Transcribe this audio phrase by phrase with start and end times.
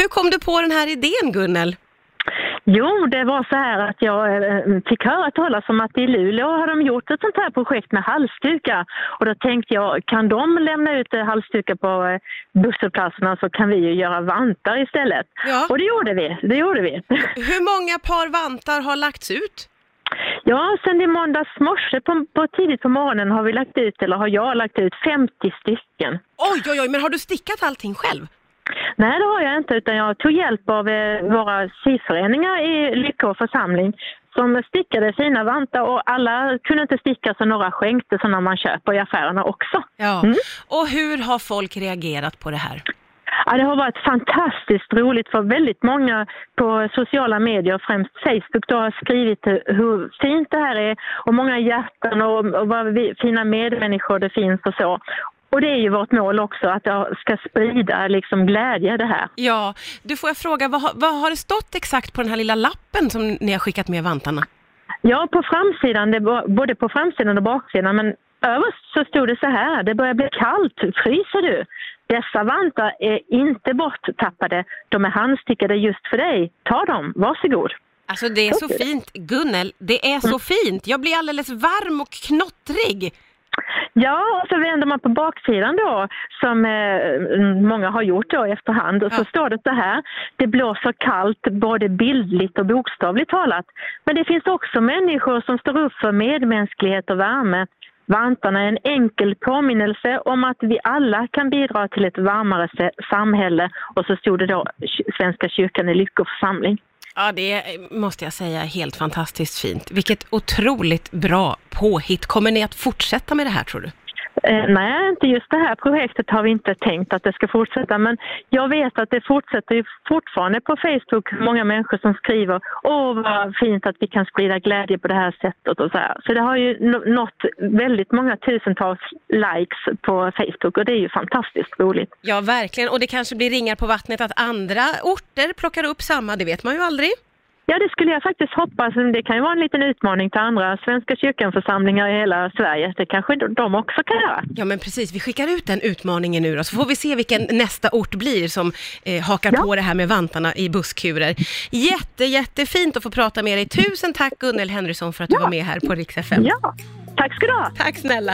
[0.00, 1.76] Hur kom du på den här idén Gunnel?
[2.64, 6.50] Jo, det var så här att jag eh, fick höra talas om att i Luleå
[6.60, 8.84] har de gjort ett sånt här projekt med halsdukar.
[9.18, 12.18] Och då tänkte jag, kan de lämna ut eh, halsdukar på eh,
[12.62, 15.26] busshållplatserna så kan vi ju göra vantar istället.
[15.46, 15.66] Ja.
[15.70, 16.92] Och det gjorde vi, det gjorde vi.
[17.50, 19.58] Hur många par vantar har lagts ut?
[20.44, 24.16] Ja, sen i måndags morse på, på tidigt på morgonen har vi lagt ut, eller
[24.16, 26.12] har jag lagt ut 50 stycken.
[26.50, 28.26] Oj, oj, oj, men har du stickat allting själv?
[28.96, 33.34] Nej, det har jag inte, utan jag tog hjälp av eh, våra syföreningar i Lyckå
[33.34, 33.92] församling
[34.34, 38.92] som stickade fina vantar och alla kunde inte sticka så några skänkte sådana man köper
[38.92, 39.82] i affärerna också.
[39.96, 40.20] Ja.
[40.22, 40.36] Mm.
[40.68, 42.82] Och hur har folk reagerat på det här?
[43.46, 46.26] Ja, det har varit fantastiskt roligt för väldigt många
[46.56, 50.96] på sociala medier, främst Facebook, då har skrivit hur fint det här är
[51.26, 54.98] och många hjärtan och, och vad vi, fina medmänniskor det finns och så.
[55.50, 59.28] Och det är ju vårt mål också, att det ska sprida liksom glädje det här.
[59.34, 62.36] Ja, du får jag fråga, vad, har- vad har det stått exakt på den här
[62.36, 64.42] lilla lappen som ni har skickat med vantarna?
[65.02, 66.20] Ja, på framsidan, det
[66.60, 68.06] både på framsidan och baksidan, men
[68.42, 71.64] överst så stod det så här, det börjar bli kallt, fryser du?
[72.06, 76.52] Dessa vantar är inte borttappade, de är handstickade just för dig.
[76.62, 77.72] Ta dem, varsågod.
[78.06, 80.86] Alltså det är så fint, Gunnel, det är så fint.
[80.86, 83.14] Jag blir alldeles varm och knottrig.
[84.00, 86.08] Ja, och så vänder man på baksidan då,
[86.40, 87.00] som eh,
[87.70, 89.24] många har gjort då efterhand, och så Ja.
[89.24, 90.02] står det så här.
[90.36, 93.66] Det blåser kallt, både bildligt och bokstavligt talat.
[94.04, 97.66] Men det finns också människor som står upp för medmänsklighet och värme.
[98.06, 103.70] Vantarna är en enkel påminnelse om att vi alla kan bidra till ett varmare samhälle.
[103.94, 104.64] Och så stod det då
[105.16, 106.78] Svenska kyrkan i Lyckå församling.
[107.20, 109.90] Ja, det måste jag säga, är helt fantastiskt fint.
[109.90, 112.26] Vilket otroligt bra påhitt.
[112.26, 113.90] Kommer ni att fortsätta med det här tror du?
[114.42, 117.98] Eh, nej, inte just det här projektet har vi inte tänkt att det ska fortsätta.
[117.98, 118.16] Men
[118.48, 123.86] jag vet att det fortsätter fortfarande på Facebook många människor som skriver Åh vad fint
[123.86, 126.16] att vi kan sprida glädje på det här sättet och så här.
[126.24, 131.08] Så det har ju nått väldigt många tusentals likes på Facebook och det är ju
[131.08, 132.14] fantastiskt roligt.
[132.20, 132.88] Ja, verkligen.
[132.90, 136.64] Och det kanske blir ringar på vattnet att andra orter plockar upp samma, det vet
[136.64, 137.10] man ju aldrig.
[137.70, 138.94] Ja, det skulle jag faktiskt hoppas.
[139.14, 142.94] Det kan ju vara en liten utmaning till andra Svenska kyrkan-församlingar i hela Sverige.
[142.96, 144.42] Det kanske de- också kan göra.
[144.56, 145.12] Ja, men precis.
[145.14, 148.48] Vi skickar ut den utmaningen nu då, så får vi se vilken nästa ort blir
[148.48, 148.72] som
[149.04, 149.62] eh, hakar Ja.
[149.62, 151.34] på det här med vantarna i busskurer.
[151.70, 153.68] Jätte, jättefint att få prata med dig.
[153.68, 155.40] Tusen tack Gunnel Henrysson för att du Ja.
[155.40, 156.42] var med här på Rix FM.
[156.46, 156.74] Ja,
[157.16, 157.70] tack ska du ha.
[157.76, 158.26] Tack snälla.